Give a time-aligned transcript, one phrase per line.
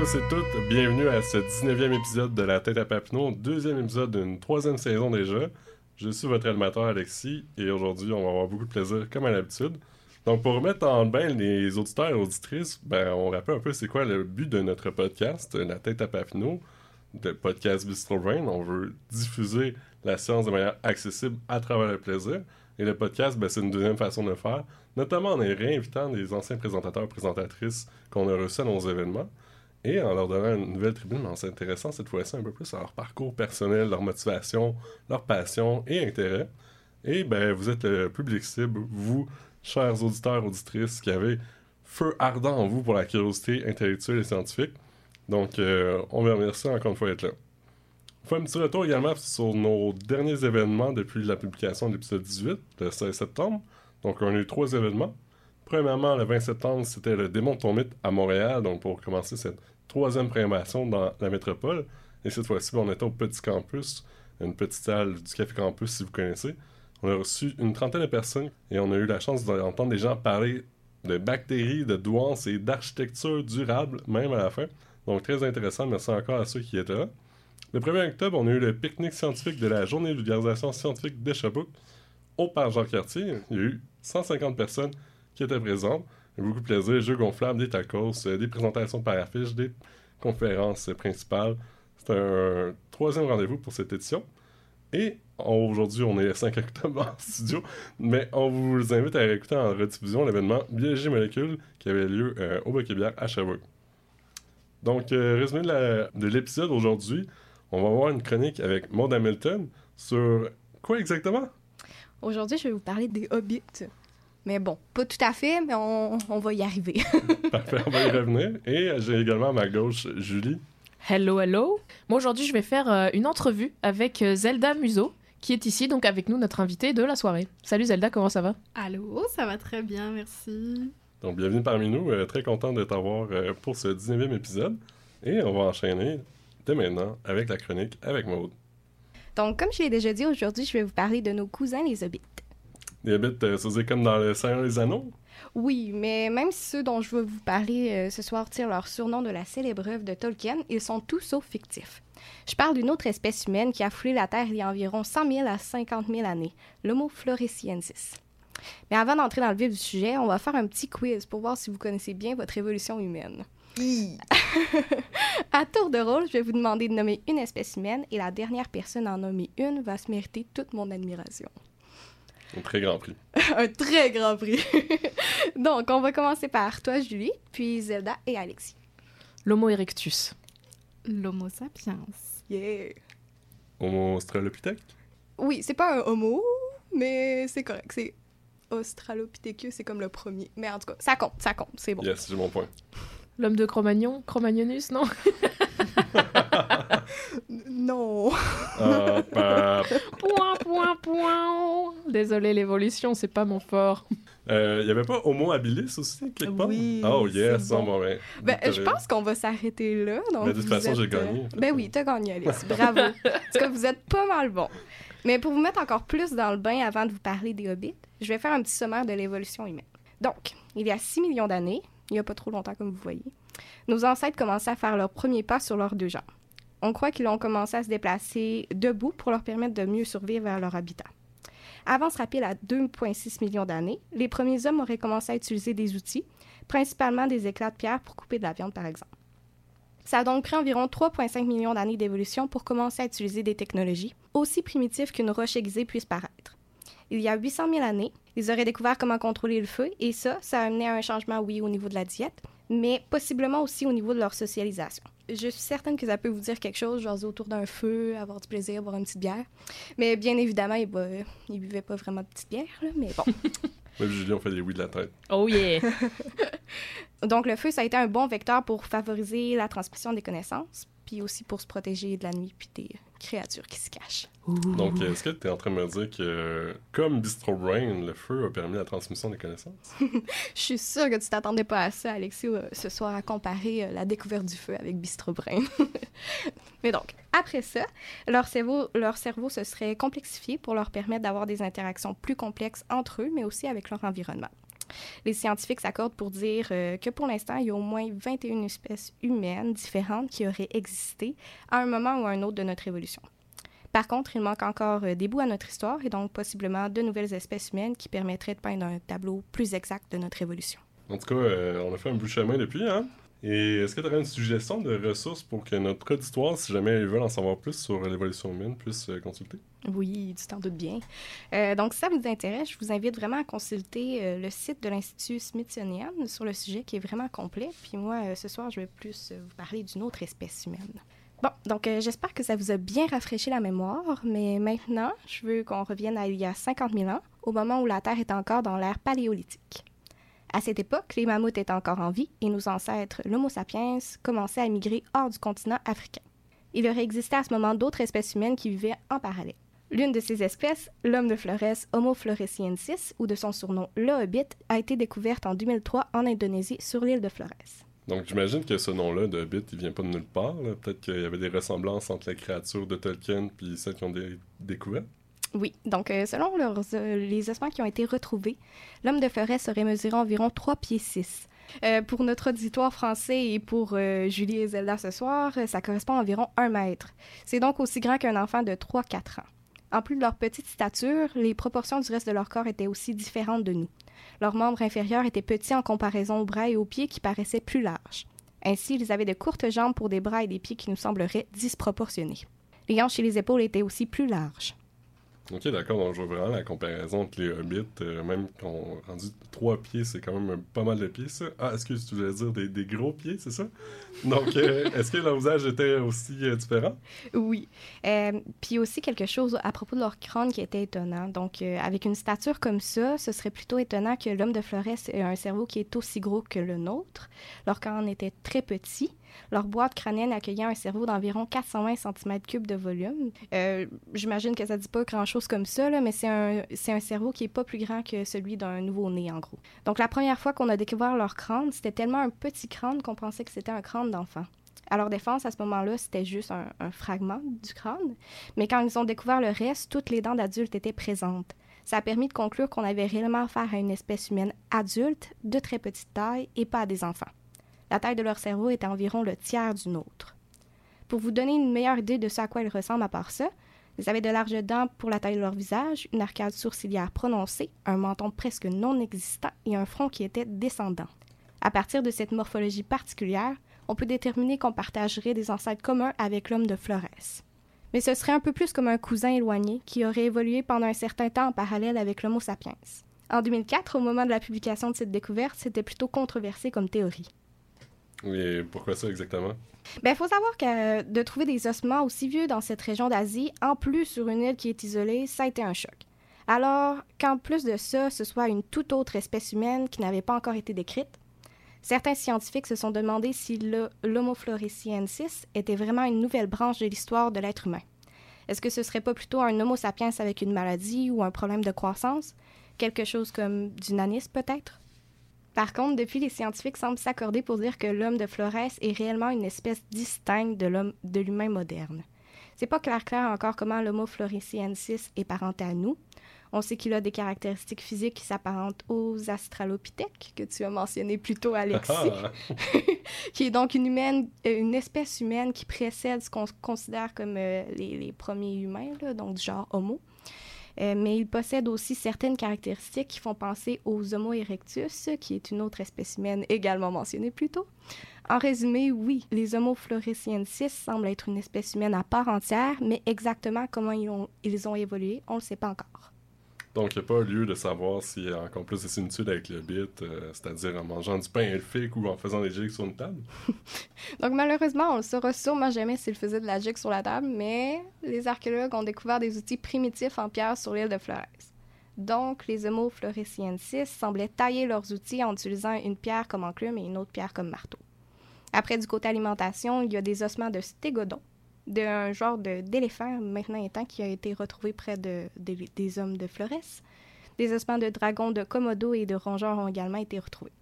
[0.00, 4.10] Tous et toutes, bienvenue à ce 19e épisode de La Tête à Papineau, deuxième épisode
[4.10, 5.50] d'une troisième saison déjà.
[5.98, 9.30] Je suis votre animateur Alexis et aujourd'hui on va avoir beaucoup de plaisir comme à
[9.30, 9.76] l'habitude.
[10.24, 13.88] Donc pour remettre en bain les auditeurs et auditrices, ben, on rappelle un peu c'est
[13.88, 16.60] quoi le but de notre podcast, La Tête à Papineau,
[17.12, 18.46] de podcast Bistro Brain.
[18.46, 22.40] On veut diffuser la science de manière accessible à travers le plaisir.
[22.78, 24.64] Et le podcast, ben, c'est une deuxième façon de faire,
[24.96, 29.28] notamment en réinvitant des anciens présentateurs et présentatrices qu'on a reçus à nos événements
[29.84, 32.78] et en leur donnant une nouvelle tribune en s'intéressant cette fois-ci un peu plus à
[32.78, 34.76] leur parcours personnel, leur motivation,
[35.08, 36.48] leur passion et intérêt.
[37.04, 39.26] Et ben, vous êtes le public cible, vous,
[39.62, 41.38] chers auditeurs, auditrices, qui avez
[41.84, 44.72] feu ardent en vous pour la curiosité intellectuelle et scientifique.
[45.28, 47.30] Donc, euh, on vous remercie encore une fois d'être là.
[48.24, 52.22] On fait un petit retour également sur nos derniers événements depuis la publication de l'épisode
[52.22, 53.62] 18, le 16 septembre.
[54.02, 55.14] Donc, on a eu trois événements.
[55.70, 59.36] Premièrement, le 20 septembre, c'était le Démon de ton mythe à Montréal, donc pour commencer
[59.36, 61.86] cette troisième programmation dans la métropole.
[62.24, 64.04] Et cette fois-ci, on était au Petit Campus,
[64.40, 66.56] une petite salle du Café Campus, si vous connaissez.
[67.04, 69.98] On a reçu une trentaine de personnes et on a eu la chance d'entendre des
[69.98, 70.64] gens parler
[71.04, 74.66] de bactéries, de douance et d'architecture durable, même à la fin.
[75.06, 75.86] Donc, très intéressant.
[75.86, 77.08] Merci encore à ceux qui étaient là.
[77.72, 81.32] Le 1er octobre, on a eu le pique-nique scientifique de la journée d'utilisation scientifique de
[81.32, 81.70] Sherbrooke
[82.36, 83.34] au Parc Jean-Cartier.
[83.52, 84.90] Il y a eu 150 personnes
[85.34, 86.04] qui étaient présentes.
[86.38, 89.72] Beaucoup de plaisir, jeux gonflables, des tacos, euh, des présentations par affiche, des
[90.20, 91.56] conférences principales.
[91.96, 94.24] C'est un troisième rendez-vous pour cette édition.
[94.92, 97.62] Et aujourd'hui, on est le 5 octobre en studio,
[97.98, 102.60] mais on vous invite à écouter en rediffusion l'événement Biologie molécule qui avait lieu euh,
[102.64, 103.60] au Boquet-Bière à Sherbrooke.
[104.82, 107.26] Donc, euh, résumé de l'épisode aujourd'hui,
[107.70, 110.48] on va avoir une chronique avec Maud Hamilton sur
[110.82, 111.48] quoi exactement?
[112.22, 113.62] Aujourd'hui, je vais vous parler des hobbits.
[114.46, 117.02] Mais bon, pas tout à fait, mais on, on va y arriver.
[117.52, 118.52] Parfait, on va y revenir.
[118.66, 120.58] Et j'ai également à ma gauche Julie.
[121.08, 121.78] Hello, hello.
[122.08, 125.88] Moi, aujourd'hui, je vais faire euh, une entrevue avec euh, Zelda Muso, qui est ici,
[125.88, 127.48] donc avec nous, notre invitée de la soirée.
[127.62, 128.54] Salut Zelda, comment ça va?
[128.74, 130.90] Allô, ça va très bien, merci.
[131.22, 132.10] Donc, bienvenue parmi nous.
[132.10, 134.76] euh, très content de t'avoir euh, pour ce 19e épisode.
[135.24, 136.18] Et on va enchaîner
[136.66, 138.50] dès maintenant avec la chronique avec Maud.
[139.36, 142.02] Donc, comme je l'ai déjà dit, aujourd'hui, je vais vous parler de nos cousins les
[142.04, 142.20] hobbits.
[143.04, 145.10] Des habits, euh, ça faisait comme dans le Seigneur des Anneaux?
[145.54, 148.88] Oui, mais même si ceux dont je veux vous parler euh, ce soir tirent leur
[148.88, 152.02] surnom de la célèbre œuvre de Tolkien, ils sont tous sauf fictifs.
[152.48, 155.02] Je parle d'une autre espèce humaine qui a foulé la Terre il y a environ
[155.02, 156.52] 100 000 à 50 000 années,
[156.84, 158.14] l'Homo floresiensis.
[158.90, 161.40] Mais avant d'entrer dans le vif du sujet, on va faire un petit quiz pour
[161.40, 163.44] voir si vous connaissez bien votre évolution humaine.
[165.52, 168.30] à tour de rôle, je vais vous demander de nommer une espèce humaine et la
[168.30, 171.48] dernière personne à en nommer une va se mériter toute mon admiration.
[172.56, 173.14] Un très grand prix.
[173.56, 174.58] un très grand prix.
[175.56, 178.74] Donc, on va commencer par toi, Julie, puis Zelda et Alexis.
[179.44, 180.34] L'Homo erectus.
[181.06, 181.98] L'Homo sapiens.
[182.48, 182.92] Yeah!
[183.78, 184.80] Homo australopithèque?
[185.38, 186.42] Oui, c'est pas un homo,
[186.94, 187.90] mais c'est correct.
[187.94, 188.14] C'est
[188.70, 190.50] Australopithecus, c'est comme le premier.
[190.56, 192.02] Mais en tout cas, ça compte, ça compte, c'est bon.
[192.02, 192.68] Yes, j'ai mon point.
[193.38, 194.22] L'homme de Cro-Magnon?
[194.26, 195.04] Cro-Magnonus, non?
[197.90, 198.30] Non!
[198.78, 199.82] Ah, pa-
[200.18, 201.94] Point, point, point.
[202.08, 204.06] Désolé, l'évolution, c'est pas mon fort.
[204.50, 206.68] Euh, Il y avait pas Homo habilis aussi, quelque part?
[206.68, 207.98] Oui, Oh yes, c'est bon, bon.
[207.98, 210.20] bon, ben, Ben, je pense qu'on va s'arrêter là.
[210.32, 211.48] Donc Mais de toute façon, j'ai êtes, euh, gagné.
[211.56, 212.64] Ben oui, t'as gagné, Alice.
[212.68, 213.00] Bravo.
[213.24, 214.68] tout cas, vous êtes pas mal bon.
[215.24, 217.94] Mais pour vous mettre encore plus dans le bain avant de vous parler des hobbits,
[218.20, 219.84] je vais faire un petit sommaire de l'évolution humaine.
[220.20, 223.02] Donc, il y a 6 millions d'années, il n'y a pas trop longtemps comme vous
[223.02, 223.24] voyez,
[223.88, 226.22] nos ancêtres commençaient à faire leurs premiers pas sur leurs deux jambes.
[226.82, 230.48] On croit qu'ils ont commencé à se déplacer debout pour leur permettre de mieux survivre
[230.48, 231.04] à leur habitat.
[231.86, 236.24] Avance rapide à 2,6 millions d'années, les premiers hommes auraient commencé à utiliser des outils,
[236.68, 239.16] principalement des éclats de pierre pour couper de la viande, par exemple.
[240.04, 244.14] Ça a donc pris environ 3,5 millions d'années d'évolution pour commencer à utiliser des technologies
[244.34, 246.56] aussi primitives qu'une roche aiguisée puisse paraître.
[247.10, 250.38] Il y a 800 000 années, ils auraient découvert comment contrôler le feu et ça,
[250.40, 253.84] ça a amené à un changement, oui, au niveau de la diète, mais possiblement aussi
[253.84, 255.02] au niveau de leur socialisation.
[255.30, 258.40] Je suis certaine que ça peut vous dire quelque chose, genre autour d'un feu, avoir
[258.40, 259.44] du plaisir, boire une petite bière.
[259.98, 263.24] Mais bien évidemment, il ne buvait pas vraiment de petite bière, là, mais bon.
[263.98, 265.12] Moi et Julie, on fait des oui de la tête.
[265.30, 265.80] Oh yeah!
[267.22, 270.86] Donc, le feu, ça a été un bon vecteur pour favoriser la transmission des connaissances,
[271.04, 272.88] puis aussi pour se protéger de la nuit puis des
[273.18, 274.28] créatures qui se cachent.
[274.76, 278.12] Donc, est-ce que tu es en train de me dire que, comme Bistro Brain, le
[278.14, 279.74] feu a permis la transmission des connaissances?
[280.00, 283.84] Je suis sûre que tu t'attendais pas à ça, Alexis, euh, ce soir, à comparer
[283.84, 285.62] euh, la découverte du feu avec Bistro Brain.
[286.82, 287.86] Mais donc, après ça,
[288.26, 292.84] leur cerveau, leur cerveau se serait complexifié pour leur permettre d'avoir des interactions plus complexes
[292.90, 294.48] entre eux, mais aussi avec leur environnement.
[295.24, 298.64] Les scientifiques s'accordent pour dire euh, que pour l'instant, il y a au moins 21
[298.64, 301.36] espèces humaines différentes qui auraient existé
[301.70, 303.22] à un moment ou à un autre de notre évolution.
[303.92, 307.02] Par contre, il manque encore euh, des bouts à notre histoire et donc possiblement de
[307.02, 310.80] nouvelles espèces humaines qui permettraient de peindre un tableau plus exact de notre évolution.
[311.08, 313.06] En tout cas, euh, on a fait un bout de chemin depuis, hein?
[313.42, 317.00] Et est-ce que tu aurais une suggestion de ressources pour que notre auditoire, si jamais
[317.00, 319.58] ils veulent en savoir plus sur l'évolution humaine, puisse euh, consulter?
[319.88, 320.98] Oui, tu t'en doutes bien.
[321.54, 324.82] Euh, donc, si ça vous intéresse, je vous invite vraiment à consulter euh, le site
[324.82, 327.70] de l'Institut Smithsonian sur le sujet qui est vraiment complet.
[327.82, 331.00] Puis moi, euh, ce soir, je vais plus vous parler d'une autre espèce humaine.
[331.42, 335.46] Bon, donc euh, j'espère que ça vous a bien rafraîchi la mémoire, mais maintenant, je
[335.46, 338.18] veux qu'on revienne à il y a 50 000 ans, au moment où la Terre
[338.18, 339.84] est encore dans l'ère paléolithique.
[340.52, 344.60] À cette époque, les mammouths étaient encore en vie et nos ancêtres, l'Homo sapiens, commençaient
[344.60, 346.22] à migrer hors du continent africain.
[346.74, 349.54] Il aurait existé à ce moment d'autres espèces humaines qui vivaient en parallèle.
[349.90, 354.12] L'une de ces espèces, l'homme de Flores Homo floresiensis, ou de son surnom le
[354.68, 357.89] a été découverte en 2003 en Indonésie sur l'île de Flores.
[358.08, 360.54] Donc, j'imagine que ce nom-là de Hobbit, il vient pas de nulle part.
[360.80, 364.10] Peut-être qu'il y avait des ressemblances entre la créature de Tolkien puis celles qui ont
[364.10, 365.02] dé- découvert.
[365.54, 368.56] Oui, donc euh, selon euh, les ossements qui ont été retrouvés,
[369.04, 371.48] l'homme de Flores aurait mesuré environ 3 pieds 6.
[371.84, 373.96] Euh, pour notre auditoire français et pour
[374.28, 377.08] Julie et Zelda ce soir, ça correspond à environ 1 mètre.
[377.44, 379.44] C'est donc aussi grand qu'un enfant de 3-4 ans.
[379.92, 383.14] En plus de leur petite stature, les proportions du reste de leur corps étaient aussi
[383.14, 383.88] différentes de nous.
[384.40, 387.82] Leurs membres inférieurs étaient petits en comparaison aux bras et aux pieds qui paraissaient plus
[387.82, 388.26] larges.
[388.64, 391.46] Ainsi, ils avaient de courtes jambes pour des bras et des pieds qui nous sembleraient
[391.52, 392.40] disproportionnés.
[392.88, 394.74] Les hanches et les épaules étaient aussi plus larges.
[395.52, 395.98] Ok, d'accord.
[395.98, 397.84] Donc, je vois vraiment la comparaison entre les hobbits.
[398.02, 401.46] euh, même quand on rendu trois pieds, c'est quand même pas mal de pieds, ça.
[401.58, 403.66] Ah, excuse, tu voulais dire des, des gros pieds, c'est ça?
[404.24, 406.96] Donc, euh, est-ce que leur usage était aussi euh, différent?
[407.34, 407.68] Oui.
[408.60, 411.28] Puis aussi quelque chose à propos de leur crâne qui était étonnant.
[411.28, 415.22] Donc, avec une stature comme ça, ce serait plutôt étonnant que l'homme de Flores ait
[415.22, 417.28] un cerveau qui est aussi gros que le nôtre.
[417.66, 419.10] Leur crâne était très petit.
[419.50, 423.30] Leur boîte crânienne accueillait un cerveau d'environ 420 cm3 de volume.
[423.54, 427.48] Euh, J'imagine que ça dit pas grand-chose comme ça, mais c'est un, cerveau qui est
[427.48, 429.58] pas plus grand que celui d'un nouveau-né, en gros.
[429.84, 433.14] Donc, la première fois qu'on a découvert leur crâne, c'était tellement un petit crâne qu'on
[433.14, 434.44] pensait que c'était un crâne d'enfant.
[434.90, 438.16] À leur défense, à ce moment-là, c'était juste un, un fragment du crâne.
[438.56, 441.54] Mais quand ils ont découvert le reste, toutes les dents d'adultes étaient présentes.
[441.84, 445.58] Ça a permis de conclure qu'on avait réellement affaire à une espèce humaine adulte, de
[445.58, 447.26] très petite taille, et pas à des enfants.
[447.90, 450.36] La taille de leur cerveau était environ le tiers du nôtre.
[451.08, 453.50] Pour vous donner une meilleure idée de ce à quoi ils ressemblent à part ça,
[453.98, 457.70] ils avaient de larges dents pour la taille de leur visage, une arcade sourcilière prononcée,
[457.84, 461.08] un menton presque non existant et un front qui était descendant.
[461.60, 463.56] À partir de cette morphologie particulière,
[463.88, 467.42] on peut déterminer qu'on partagerait des ancêtres communs avec l'homme de Flores.
[467.92, 470.92] Mais ce serait un peu plus comme un cousin éloigné qui aurait évolué pendant un
[470.92, 472.76] certain temps en parallèle avec l'Homo sapiens.
[473.30, 477.28] En 2004, au moment de la publication de cette découverte, c'était plutôt controversé comme théorie.
[478.24, 479.54] Et pourquoi ça exactement?
[480.02, 483.52] Ben, faut savoir que euh, de trouver des ossements aussi vieux dans cette région d'Asie,
[483.62, 485.94] en plus sur une île qui est isolée, ça a été un choc.
[486.46, 490.36] Alors, qu'en plus de ça, ce soit une toute autre espèce humaine qui n'avait pas
[490.36, 491.18] encore été décrite,
[491.80, 493.58] certains scientifiques se sont demandé si
[494.04, 497.82] l'Homo floresiensis était vraiment une nouvelle branche de l'histoire de l'être humain.
[498.48, 501.62] Est-ce que ce serait pas plutôt un Homo sapiens avec une maladie ou un problème
[501.62, 502.34] de croissance?
[502.78, 504.80] Quelque chose comme du nanisme peut-être?
[505.54, 509.30] Par contre, depuis, les scientifiques semblent s'accorder pour dire que l'homme de Flores est réellement
[509.30, 512.02] une espèce distincte de l'homme de l'humain moderne.
[512.60, 515.96] C'est pas clair clair encore comment l'Homo floresiensis est parenté à nous.
[516.52, 521.16] On sait qu'il a des caractéristiques physiques qui s'apparentent aux astralopithèques, que tu as mentionné
[521.16, 522.32] plus tôt, Alexis, Ah,
[523.32, 527.36] qui est donc une, humaine, euh, une espèce humaine qui précède ce qu'on considère comme
[527.38, 529.98] euh, les, les premiers humains, là, donc du genre Homo.
[530.80, 535.50] Euh, mais il possède aussi certaines caractéristiques qui font penser aux Homo erectus, qui est
[535.50, 537.66] une autre espèce humaine également mentionnée plus tôt.
[538.28, 543.02] En résumé, oui, les Homo floresiensis semblent être une espèce humaine à part entière, mais
[543.06, 546.09] exactement comment ils ont, ils ont évolué, on ne le sait pas encore.
[546.74, 549.28] Donc, il n'y a pas lieu de savoir s'il y a encore plus de similitudes
[549.28, 552.70] avec le bit, euh, c'est-à-dire en mangeant du pain elfique ou en faisant des jigs
[552.70, 553.20] sur une table.
[554.20, 557.26] Donc malheureusement, on ne saura sûrement jamais s'il faisait de la gigue sur la table,
[557.26, 561.26] mais les archéologues ont découvert des outils primitifs en pierre sur l'île de Flores.
[561.96, 566.84] Donc, les Homo floresiensis semblaient tailler leurs outils en utilisant une pierre comme enclume et
[566.84, 567.78] une autre pierre comme marteau.
[568.52, 571.20] Après, du côté alimentation, il y a des ossements de stégodon,
[571.66, 576.82] d'un genre d'éléphant maintenant étant qui a été retrouvé près de, des- hommes de Flores.
[577.38, 580.52] Des ossements de dragons de Komodo et de rongeurs ont également été retrouvés.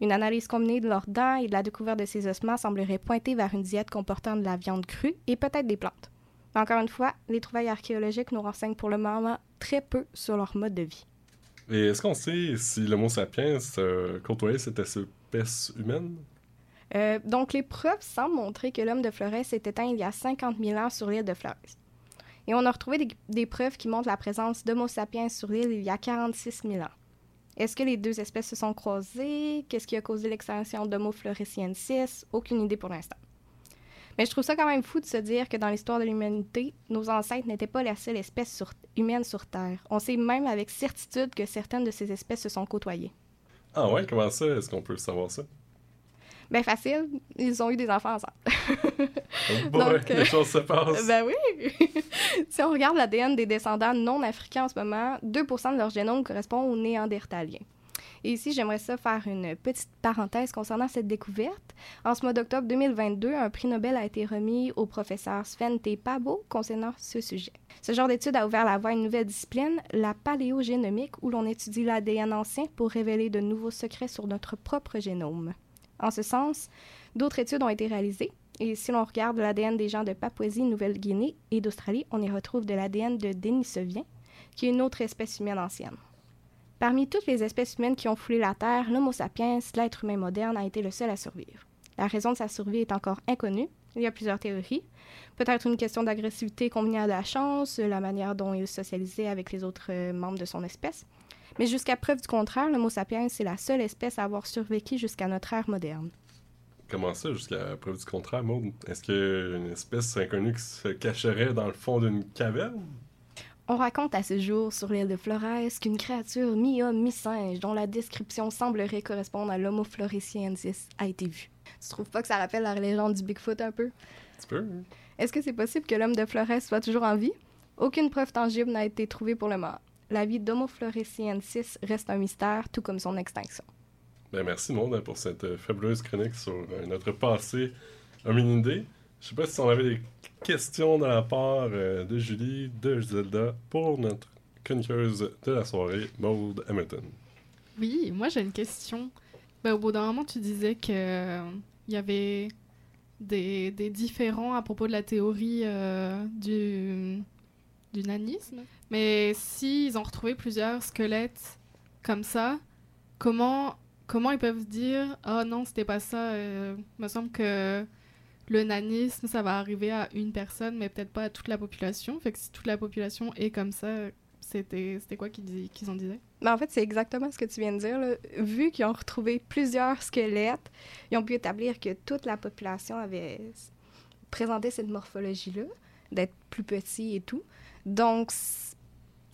[0.00, 3.34] Une analyse combinée de leurs dents et de la découverte de ces ossements semblerait pointer
[3.34, 6.10] vers une diète comportant de la viande crue et peut-être des plantes.
[6.54, 10.56] Encore une fois, les trouvailles archéologiques nous renseignent pour le moment très peu sur leur
[10.56, 11.06] mode de vie.
[11.70, 16.16] Et est-ce qu'on sait si l'Homo sapiens euh, côtoyait cette espèce humaine?
[16.94, 20.12] Euh, donc, les preuves semblent montrer que l'homme de Flores s'est éteint il y a
[20.12, 21.54] 50 000 ans sur l'île de Flores.
[22.46, 25.82] Et on a retrouvé des, preuves qui montrent la présence d'Homo sapiens sur l'île il
[25.82, 26.88] y a 46 000 ans.
[27.56, 29.64] Est-ce que les deux espèces se sont croisées?
[29.68, 32.26] Qu'est-ce qui a causé l'extinction d'Homo floresiensis?
[32.32, 33.16] Aucune idée pour l'instant.
[34.18, 36.74] Mais je trouve ça quand même fou de se dire que dans l'histoire de l'humanité,
[36.88, 38.62] nos ancêtres n'étaient pas la seule espèce
[38.96, 39.78] humaine sur Terre.
[39.90, 43.12] On sait même avec certitude que certaines de ces espèces se sont côtoyées.
[43.72, 44.46] Ah ouais, comment ça?
[44.46, 45.42] Est-ce qu'on peut savoir ça?
[46.50, 48.32] Ben facile, ils ont eu des enfants ensemble.
[49.50, 51.06] Oh boy, Donc, euh, les choses se passent.
[51.06, 51.70] Ben oui!
[52.48, 56.22] si on regarde l'ADN des descendants non africains en ce moment, 2 de leur génome
[56.22, 57.60] correspond aux néandertaliens.
[58.24, 61.74] Et ici, j'aimerais ça faire une petite parenthèse concernant cette découverte.
[62.06, 65.98] En ce mois d'octobre 2022, un prix Nobel a été remis au professeur Sven T.
[65.98, 67.52] Pabo concernant ce sujet.
[67.82, 71.44] Ce genre d'étude a ouvert la voie à une nouvelle discipline, la paléogénomique, où l'on
[71.44, 75.52] étudie l'ADN ancien pour révéler de nouveaux secrets sur notre propre génome.
[76.00, 76.68] En ce sens,
[77.14, 81.36] d'autres études ont été réalisées, et si l'on regarde l'ADN des gens de Papouasie, Nouvelle-Guinée
[81.50, 84.04] et d'Australie, on y retrouve de l'ADN de Denisovien,
[84.54, 85.96] qui est une autre espèce humaine ancienne.
[86.78, 90.56] Parmi toutes les espèces humaines qui ont foulé la Terre, l'Homo sapiens, l'être humain moderne,
[90.56, 91.66] a été le seul à survivre.
[91.96, 93.68] La raison de sa survie est encore inconnue.
[93.96, 94.82] Il y a plusieurs théories.
[95.36, 99.52] Peut-être une question d'agressivité combinée à de la chance, la manière dont il socialisait avec
[99.52, 101.06] les autres euh, membres de son espèce.
[101.58, 105.28] Mais jusqu'à preuve du contraire, l'Homo sapiens est la seule espèce à avoir survécu jusqu'à
[105.28, 106.10] notre ère moderne.
[106.88, 108.72] Comment ça, jusqu'à preuve du contraire, Maud?
[108.86, 112.84] Est-ce qu'il y a une espèce inconnue qui se cacherait dans le fond d'une caverne?
[113.66, 115.40] On raconte à ce jour sur l'île de Flores
[115.80, 121.50] qu'une créature mi-homme, mi-singe, dont la description semblerait correspondre à l'Homo floresiensis, a été vue.
[121.80, 123.86] Tu trouves pas que ça rappelle la légende du Bigfoot un peu?
[123.86, 124.58] Un petit peu.
[124.58, 124.82] hein?
[125.18, 127.32] Est-ce que c'est possible que l'homme de Flores soit toujours en vie?
[127.78, 129.78] Aucune preuve tangible n'a été trouvée pour le moment.
[130.10, 133.64] La vie d'Homo floresiensis reste un mystère, tout comme son extinction.
[134.32, 137.72] Ben, merci, Maud, hein, pour cette euh, fabuleuse chronique sur euh, notre passé
[138.24, 138.84] hominidé.
[139.20, 140.00] Je sais pas si on avait des
[140.42, 144.28] questions de la part euh, de Julie, de Zelda, pour notre
[144.62, 147.04] chroniqueuse de la soirée, Maud Hamilton.
[147.78, 149.10] Oui, moi j'ai une question.
[149.62, 151.50] Ben, au bout d'un moment, tu disais que euh,
[151.88, 152.48] il y avait
[153.18, 157.22] des, des différends à propos de la théorie euh, du,
[157.94, 158.62] du nanisme.
[158.90, 161.58] Mais s'ils ont retrouvé plusieurs squelettes
[162.02, 162.58] comme ça,
[163.18, 166.32] comment, comment ils peuvent dire «Ah non, c'était pas ça.
[166.32, 167.86] euh, Il me semble que
[168.48, 172.20] le nanisme, ça va arriver à une personne, mais peut-être pas à toute la population.
[172.20, 173.88] Fait que si toute la population est comme ça,
[174.40, 176.20] c'était quoi qu'ils en disaient?
[176.42, 177.98] Mais en fait, c'est exactement ce que tu viens de dire.
[177.98, 178.16] là.
[178.36, 180.70] Vu qu'ils ont retrouvé plusieurs squelettes,
[181.10, 183.40] ils ont pu établir que toute la population avait
[184.30, 185.62] présenté cette morphologie-là,
[186.12, 187.42] d'être plus petit et tout.
[187.86, 188.32] Donc,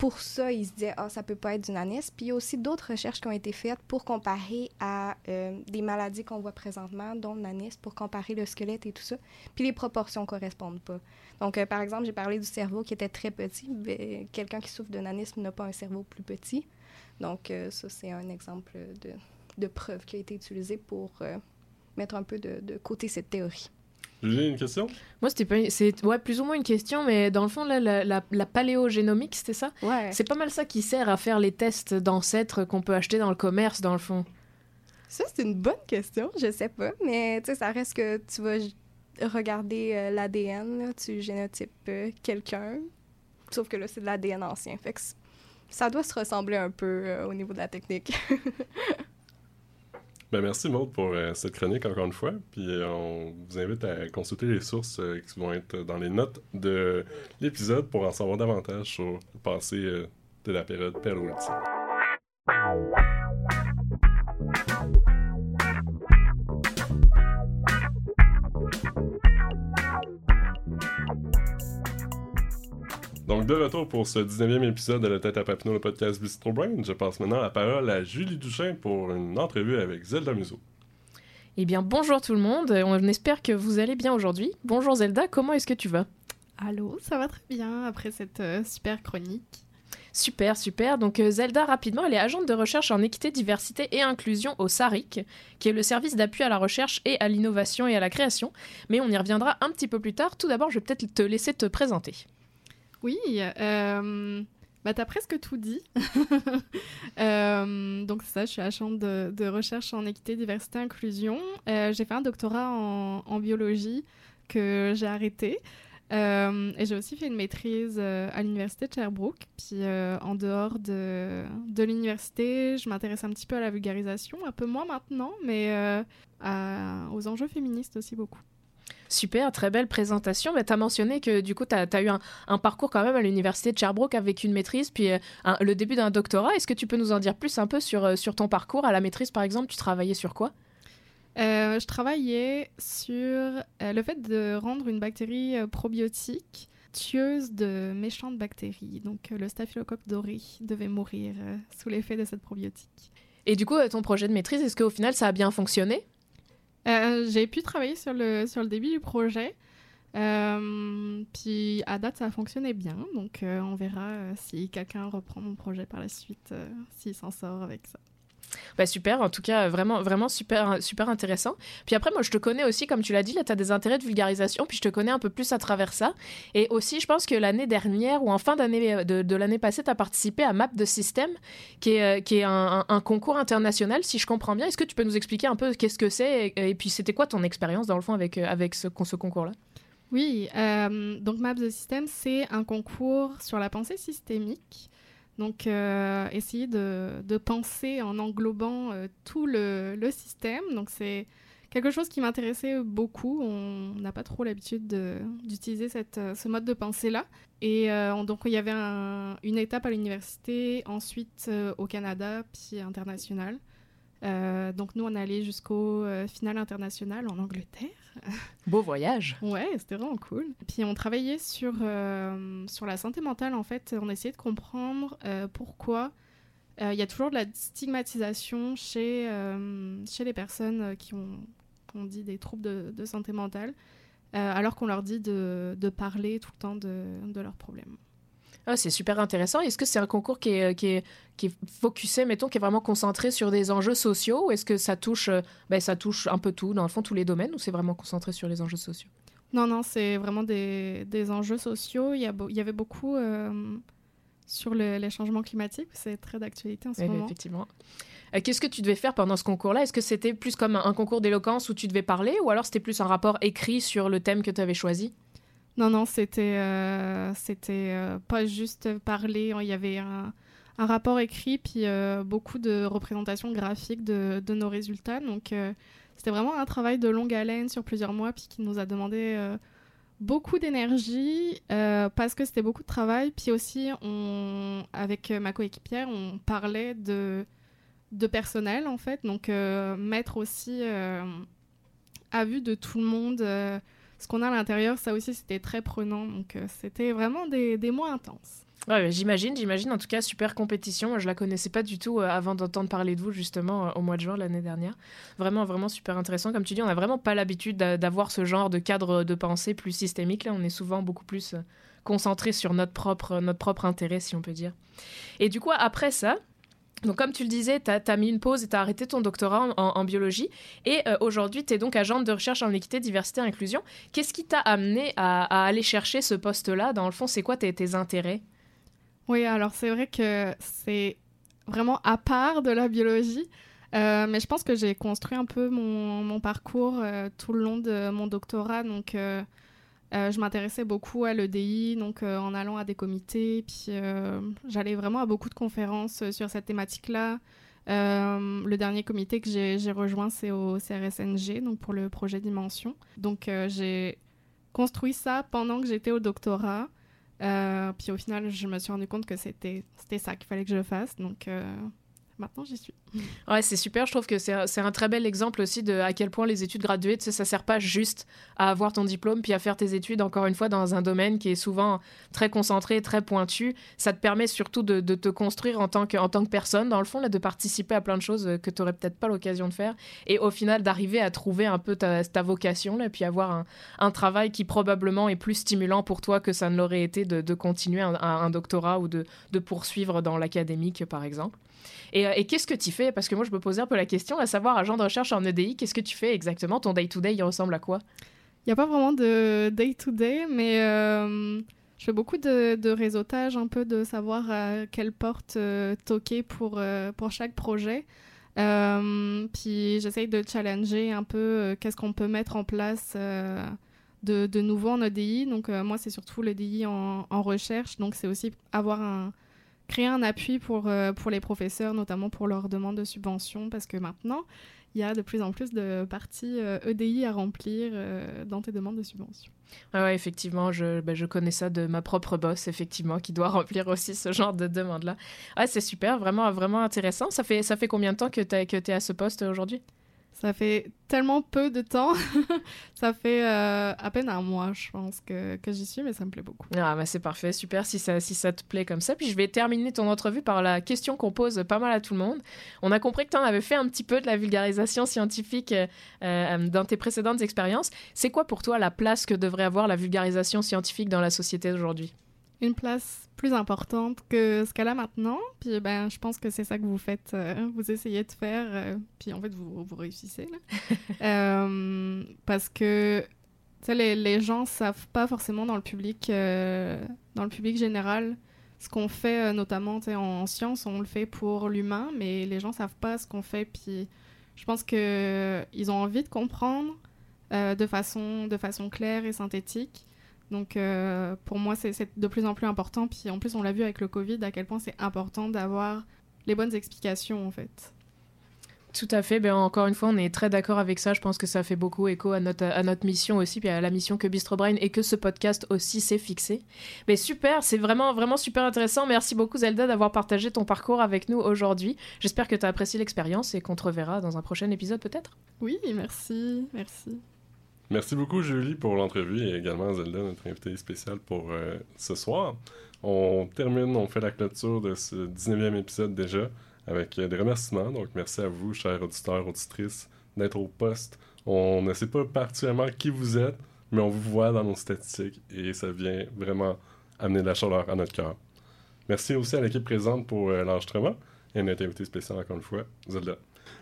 [0.01, 2.11] pour ça, ils se disaient, ah, ça peut pas être du nanisme.
[2.17, 5.59] Puis il y a aussi d'autres recherches qui ont été faites pour comparer à euh,
[5.67, 9.17] des maladies qu'on voit présentement, dont le nanisme, pour comparer le squelette et tout ça.
[9.53, 10.99] Puis les proportions correspondent pas.
[11.39, 13.69] Donc, euh, par exemple, j'ai parlé du cerveau qui était très petit.
[13.69, 16.65] mais Quelqu'un qui souffre de nanisme n'a pas un cerveau plus petit.
[17.19, 19.11] Donc, euh, ça, c'est un exemple de,
[19.59, 21.11] de preuve qui a été utilisée pour
[21.95, 23.69] mettre un peu de, de côté cette théorie.
[24.23, 24.87] Julie, une question?
[25.21, 25.69] Moi, c'était pas.
[25.69, 28.45] C'est ouais, plus ou moins une question, mais dans le fond, là, la, la, la
[28.45, 29.71] paléogénomique, c'était ça?
[29.81, 30.09] Ouais.
[30.11, 33.29] C'est pas mal ça qui sert à faire les tests d'ancêtres qu'on peut acheter dans
[33.29, 34.25] le commerce, dans le fond.
[35.09, 36.31] Ça, c'est une bonne question.
[36.39, 36.91] Je sais pas.
[37.03, 38.57] Mais, tu sais, ça reste que tu vas
[39.27, 42.79] regarder euh, l'ADN, tu génotypes euh, quelqu'un.
[43.49, 44.77] Sauf que là, c'est de l'ADN ancien.
[44.77, 45.01] Fait que
[45.69, 48.13] ça doit se ressembler un peu euh, au niveau de la technique.
[50.31, 52.31] Ben, merci, Maud, pour euh, cette chronique encore une fois.
[52.51, 56.09] Puis euh, on vous invite à consulter les sources euh, qui vont être dans les
[56.09, 57.03] notes de
[57.41, 61.51] l'épisode pour en savoir davantage sur le passé de la période paléolithique.
[73.31, 76.51] Donc, de retour pour ce 19e épisode de La tête à Papineau, le podcast Bistro
[76.51, 80.59] Brain, je passe maintenant la parole à Julie Duchin pour une entrevue avec Zelda Muso.
[81.55, 82.71] Eh bien, bonjour tout le monde.
[82.71, 84.51] On espère que vous allez bien aujourd'hui.
[84.65, 86.07] Bonjour Zelda, comment est-ce que tu vas?
[86.57, 89.63] Allô, ça va très bien après cette euh, super chronique.
[90.11, 90.97] Super, super.
[90.97, 94.67] Donc euh, Zelda, rapidement, elle est agente de recherche en équité, diversité et inclusion au
[94.67, 95.21] SARIC,
[95.59, 98.51] qui est le service d'appui à la recherche et à l'innovation et à la création.
[98.89, 100.35] Mais on y reviendra un petit peu plus tard.
[100.35, 102.25] Tout d'abord, je vais peut-être te laisser te présenter.
[103.03, 104.43] Oui, euh,
[104.83, 105.81] bah t'as presque tout dit.
[107.19, 111.37] Euh, donc c'est ça, je suis agente de, de recherche en équité, diversité, inclusion.
[111.67, 114.05] Euh, j'ai fait un doctorat en, en biologie
[114.47, 115.59] que j'ai arrêté.
[116.13, 119.43] Euh, et j'ai aussi fait une maîtrise euh, à l'université de Sherbrooke.
[119.57, 124.37] Puis euh, en dehors de, de l'université, je m'intéresse un petit peu à la vulgarisation,
[124.45, 125.71] un peu moins maintenant, mais
[126.39, 128.39] à- aux enjeux féministes aussi beaucoup.
[129.11, 130.53] Super, très belle présentation.
[130.53, 133.15] Mais tu as mentionné que du coup, tu as, eu un, un parcours quand même
[133.15, 136.55] à l'université de Sherbrooke avec une maîtrise, puis euh, un- le début d'un doctorat.
[136.55, 138.85] Est-ce que tu peux nous en dire plus un peu sur, euh, sur ton parcours
[138.85, 140.53] À la maîtrise, par exemple, tu travaillais sur quoi?
[141.37, 147.93] Euh, je travaillais sur euh, le fait de rendre une bactérie euh, probiotique tueuse de
[147.93, 149.01] méchantes bactéries.
[149.03, 151.35] Donc le staphylocoque doré devait mourir
[151.81, 153.11] sous l'effet de cette probiotique.
[153.45, 156.05] Et du coup, ton projet de maîtrise, est-ce qu'au final, ça a bien fonctionné?
[156.87, 159.55] Euh, J'ai pu travailler sur le, sur le début du projet.
[160.15, 162.97] Euh, puis à date, ça a fonctionné bien.
[163.15, 166.53] Donc euh, on verra si quelqu'un reprend mon projet par la suite,
[166.97, 167.99] s'il s'en sort avec ça.
[168.77, 171.55] Bah super, en tout cas, vraiment, vraiment super, super intéressant.
[171.85, 173.71] Puis après, moi, je te connais aussi, comme tu l'as dit, là, tu as des
[173.71, 176.13] intérêts de vulgarisation, puis je te connais un peu plus à travers ça.
[176.53, 179.83] Et aussi, je pense que l'année dernière, ou en fin d'année de, de l'année passée,
[179.83, 181.31] tu as participé à Map de Système,
[181.79, 184.67] qui est, euh, qui est un, concours international, si je comprends bien.
[184.67, 187.27] Est-ce que tu peux nous expliquer un peu qu'est-ce que c'est, et, puis c'était quoi
[187.27, 189.51] ton expérience, dans le fond, avec, euh, avec ce, concours-là?
[190.11, 194.89] Oui, euh, donc Maps the System, c'est un concours sur la pensée systémique.
[195.37, 200.63] Donc, euh, essayer de, de penser en englobant euh, tout le, le système.
[200.75, 201.27] Donc, c'est
[201.69, 203.41] quelque chose qui m'intéressait beaucoup.
[203.41, 207.25] On n'a pas trop l'habitude de- d'utiliser euh, ce mode de pensée-là.
[207.61, 212.79] Et on- donc, il y avait un- une étape à l'université, ensuite au Canada, puis
[212.81, 213.57] international.
[214.23, 217.89] Euh, donc, nous, on allait jusqu'au euh, final international en Angleterre.
[218.67, 220.47] Beau voyage Ouais, c'était vraiment cool.
[220.67, 223.95] Puis on travaillait sur, euh, sur la santé mentale, en fait.
[223.99, 225.17] On essayait de comprendre
[225.53, 226.11] pourquoi
[226.79, 229.29] il y a toujours de la stigmatisation chez,
[230.09, 231.39] chez les personnes qui ont,
[231.91, 233.75] qu'on dit des troubles de, de santé mentale,
[234.33, 237.97] alors qu'on leur dit de, de parler tout le temps de, de leurs problèmes.
[238.67, 239.59] Ah, c'est super intéressant.
[239.61, 241.03] Est-ce que c'est un concours qui est, qui, est,
[241.35, 244.77] qui est focusé, mettons, qui est vraiment concentré sur des enjeux sociaux Ou est-ce que
[244.77, 247.51] ça touche, euh, ben, ça touche un peu tout, dans le fond, tous les domaines
[247.55, 249.09] Ou c'est vraiment concentré sur les enjeux sociaux?
[249.53, 252.13] Non, non, c'est vraiment des, des enjeux sociaux.
[252.13, 253.51] Il y, a il y avait beaucoup euh,
[254.45, 255.89] sur le- les changements climatiques.
[255.93, 257.25] C'est très d'actualité en ce Oui, moment.
[257.25, 257.67] effectivement.
[258.35, 259.81] Euh, Qu'est-ce que tu devais faire pendant ce concours-là?
[259.83, 262.63] Est-ce que c'était plus comme un, un concours d'éloquence où tu devais parler Ou alors
[262.65, 265.13] c'était plus un rapport écrit sur le thème que tu avais choisi?
[265.77, 267.33] Non, non, c'était euh,
[267.69, 269.53] euh, pas juste parler.
[269.61, 270.33] Il y avait un,
[270.77, 275.19] rapport écrit, puis euh, beaucoup de représentations graphiques de, de nos résultats.
[275.19, 275.53] Donc,
[276.15, 279.37] c'était vraiment un travail de longue haleine sur plusieurs mois, puis qui nous a demandé
[280.19, 283.31] beaucoup d'énergie, parce que c'était beaucoup de travail.
[283.31, 287.45] Puis aussi, on, avec ma coéquipière, on parlait de,
[288.11, 289.21] de personnel, en fait.
[289.23, 290.81] Donc, mettre aussi
[292.31, 293.81] à vue de tout le monde
[294.21, 296.25] ce qu'on a à l'intérieur, ça aussi, c'était très prenant.
[296.25, 298.65] Donc, euh, c'était vraiment des, des mois intenses.
[298.87, 299.91] Ouais, j'imagine, j'imagine.
[299.91, 301.19] En tout cas, super compétition.
[301.19, 304.01] Je la connaissais pas du tout euh, avant d'entendre parler de vous, justement, euh, au
[304.01, 304.97] mois de juin l'année dernière.
[305.37, 306.51] Vraiment, vraiment super intéressant.
[306.51, 309.35] Comme tu dis, on n'a vraiment pas l'habitude d'a- d'avoir ce genre de cadre de
[309.35, 310.45] pensée plus systémique.
[310.45, 311.53] Là, on est souvent beaucoup plus
[312.03, 314.73] concentré sur notre propre, notre propre intérêt, si on peut dire.
[315.39, 316.37] Et du coup, après ça,
[317.03, 319.21] donc comme tu le disais, tu as, mis une pause et tu as arrêté ton
[319.21, 320.49] doctorat en, biologie.
[320.85, 323.81] Et euh, aujourd'hui, tu es donc agente de recherche en équité, diversité inclusion.
[324.11, 326.93] Qu'est-ce qui t'a amené à, aller chercher ce poste-là?
[326.93, 328.41] Dans le fond, c'est quoi tes, intérêts?
[329.27, 331.17] Oui, alors c'est vrai que c'est
[331.67, 333.49] vraiment à part de la biologie.
[333.93, 337.77] Euh, mais je pense que j'ai construit un peu mon, parcours euh, tout le long
[337.77, 338.83] de mon doctorat.
[338.83, 339.15] Donc,
[340.11, 343.63] je m'intéressais beaucoup à l'EDI, donc euh, en allant à des comités.
[343.63, 347.39] Puis, euh, j'allais vraiment à beaucoup de conférences euh, sur cette thématique-là.
[347.89, 352.95] Euh, le dernier comité que j'ai rejoint, c'est au CRSNG, donc pour le projet Dimension.
[353.17, 354.17] Donc, euh, j'ai
[354.73, 356.89] construit ça pendant que j'étais au doctorat.
[357.41, 359.83] Euh, puis au final, je me suis rendu compte que c'était
[360.19, 361.15] ça qu'il fallait que je fasse.
[361.15, 361.75] Donc, euh,
[362.39, 362.93] maintenant j'y suis.
[363.47, 364.05] Ouais, c'est super.
[364.05, 366.81] Je trouve que c'est un très bel exemple aussi de à quel point les études
[366.81, 369.93] graduées, tu sais, ça sert pas juste à avoir ton diplôme puis à faire tes
[369.93, 371.99] études, encore une fois, dans un domaine qui est souvent
[372.31, 373.75] très concentré, très pointu.
[373.97, 376.99] Ça te permet surtout de, te construire en tant, que, en tant que personne, dans
[376.99, 379.27] le fond, là, de participer à plein de choses euh, que tu n'aurais peut-être pas
[379.27, 379.95] l'occasion de faire.
[380.27, 383.65] Et au final, d'arriver à trouver un peu ta, ta vocation, là, puis avoir un,
[383.99, 387.53] un travail qui probablement est plus stimulant pour toi que ça ne l'aurait été de,
[387.53, 391.59] continuer un- un doctorat ou de, de poursuivre dans l'académique, par exemple.
[392.13, 393.11] Et, euh, et qu'est-ce que tu fais?
[393.11, 395.31] Parce que moi, je me posais un peu la question, à savoir, agent de recherche
[395.31, 396.79] en EDI, qu'est-ce que tu fais exactement?
[396.79, 397.99] Ton day-to-day, il ressemble à quoi?
[398.65, 401.59] Il n'y a pas vraiment de day-to-day, mais euh,
[402.01, 406.75] je fais beaucoup de, réseautage, un peu de savoir à quelle porte euh, toquer pour,
[406.77, 408.05] euh, pour chaque projet.
[408.57, 413.63] Euh, puis j'essaye de challenger un peu euh, qu'est-ce qu'on peut mettre en place euh,
[414.23, 415.45] de, nouveau en EDI.
[415.45, 417.97] Donc euh, moi, c'est surtout l'EDI en recherche.
[417.97, 419.31] Donc c'est aussi avoir un
[419.91, 423.85] créer un appui pour, euh, pour les professeurs, notamment pour leurs demandes de subventions, parce
[423.85, 424.41] que maintenant,
[424.95, 428.61] il y a de plus en plus de parties euh, EDI à remplir euh, dans
[428.61, 429.51] tes demandes de subventions.
[429.93, 433.49] Ah ouais, effectivement, je, ben, je connais ça de ma propre boss, effectivement, qui doit
[433.59, 435.17] remplir aussi ce genre de demande-là.
[435.57, 437.29] Ouais, c'est super, vraiment, vraiment intéressant.
[437.29, 439.81] Ça fait, ça fait combien de temps que tu es à ce poste aujourd'hui?
[440.41, 442.13] Ça fait tellement peu de temps.
[442.95, 446.25] ça fait euh, à peine un mois, je pense, que, que j'y suis, mais ça
[446.25, 446.67] me plaît beaucoup.
[446.75, 449.13] Ah, bah c'est parfait, super si ça, si ça te plaît comme ça.
[449.13, 452.15] Puis je vais terminer ton entrevue par la question qu'on pose pas mal à tout
[452.15, 452.39] le monde.
[452.81, 455.73] On a compris que tu en avais fait un petit peu de la vulgarisation scientifique
[455.73, 455.85] euh,
[456.23, 457.91] euh, dans tes précédentes expériences.
[458.15, 461.69] C'est quoi pour toi la place que devrait avoir la vulgarisation scientifique dans la société
[461.71, 462.15] d'aujourd'hui?
[462.61, 465.39] Une place plus importante que ce qu'elle a maintenant.
[465.59, 467.31] Puis ben, je pense que c'est ça que vous faites.
[467.33, 468.67] euh, vous essayez de faire.
[468.69, 470.45] euh, puis en fait, vous, vous réussissez.
[470.45, 470.57] Là.
[471.21, 473.23] Euh, parce que
[473.87, 478.37] les, les gens savent pas forcément dans le public, dans le public général
[478.79, 482.71] ce qu'on fait, notamment sais, en, sciences, on le fait pour l'humain, mais les gens
[482.71, 483.65] savent pas ce qu'on fait.
[483.65, 484.07] Puis
[484.55, 486.95] je pense que ils ont envie de comprendre
[487.51, 490.07] de façon de façon claire et synthétique.
[490.51, 493.07] Donc euh, pour moi, c'est de plus en plus important.
[493.07, 496.03] Puis en plus, on l'a vu avec le Covid, à quel point c'est important d'avoir
[496.45, 497.93] les bonnes explications en fait.
[498.93, 499.39] Tout à fait.
[499.39, 501.13] Ben, encore une fois, on est très d'accord avec ça.
[501.13, 503.79] Je pense que ça fait beaucoup écho à notre, à notre mission aussi, puis à
[503.79, 506.61] la mission que Bistro Brain et que ce podcast aussi s'est fixé.
[507.07, 509.05] Mais super, c'est vraiment, vraiment super intéressant.
[509.07, 511.95] Merci beaucoup, Zelda, d'avoir partagé ton parcours avec nous aujourd'hui.
[512.19, 515.37] J'espère que tu as apprécié l'expérience et qu'on te reverra dans un prochain épisode peut-être.
[515.61, 517.17] Oui, merci, merci.
[517.91, 522.55] Merci beaucoup, Julie, pour l'entrevue et également Zelda, notre invitée spéciale pour euh, ce soir.
[523.03, 526.49] On termine, on fait la clôture de ce 19e épisode déjà
[526.87, 527.91] avec euh, des remerciements.
[527.91, 531.19] Donc, merci à vous, chers auditeurs, auditrices, d'être au poste.
[531.45, 533.57] On ne sait pas particulièrement qui vous êtes,
[533.91, 536.77] mais on vous voit dans nos statistiques et ça vient vraiment
[537.19, 538.37] amener de la chaleur à notre cœur.
[539.09, 541.17] Merci aussi à l'équipe présente pour euh, l'enregistrement
[541.53, 543.35] et notre invité spécial encore une fois, Zelda.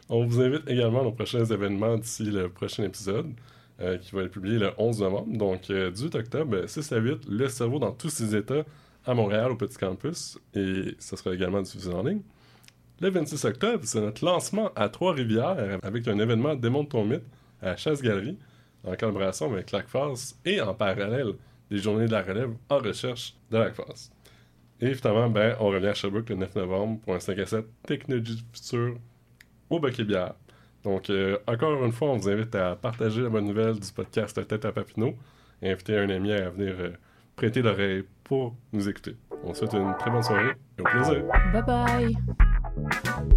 [0.10, 3.36] On vous invite également à nos prochains événements d'ici le prochain épisode
[3.82, 5.38] euh, qui va être publié le 11 novembre.
[5.38, 8.64] Donc, euh, 18 octobre, euh, 6 à 8, le cerveau dans tous ses états
[9.06, 10.38] à Montréal, au Petit Campus.
[10.54, 12.22] Et ça sera également diffusé en ligne.
[13.02, 17.24] Le 26 octobre, c'est notre lancement à Trois-Rivières avec un événement Démonte ton mythe
[17.62, 18.38] à Chasse-Galerie
[18.86, 21.34] en collaboration avec l'ACFAS et en parallèle
[21.70, 24.12] des journées de la relève en recherche de l'ACFAS.
[24.82, 27.66] Et évidemment, ben, on revient à Sherbrooke le 9 novembre pour un 5 à 7
[27.84, 28.98] Technologie du
[29.70, 30.34] au Bucket Bière.
[30.84, 34.48] Donc, euh, encore une fois, on vous invite à partager la bonne nouvelle du podcast
[34.48, 35.16] Tête à Papineau
[35.62, 36.92] et inviter un ami à venir euh,
[37.36, 39.16] prêter l'oreille pour nous écouter.
[39.44, 41.24] On vous souhaite une très bonne soirée et au plaisir.
[41.54, 43.36] Bye bye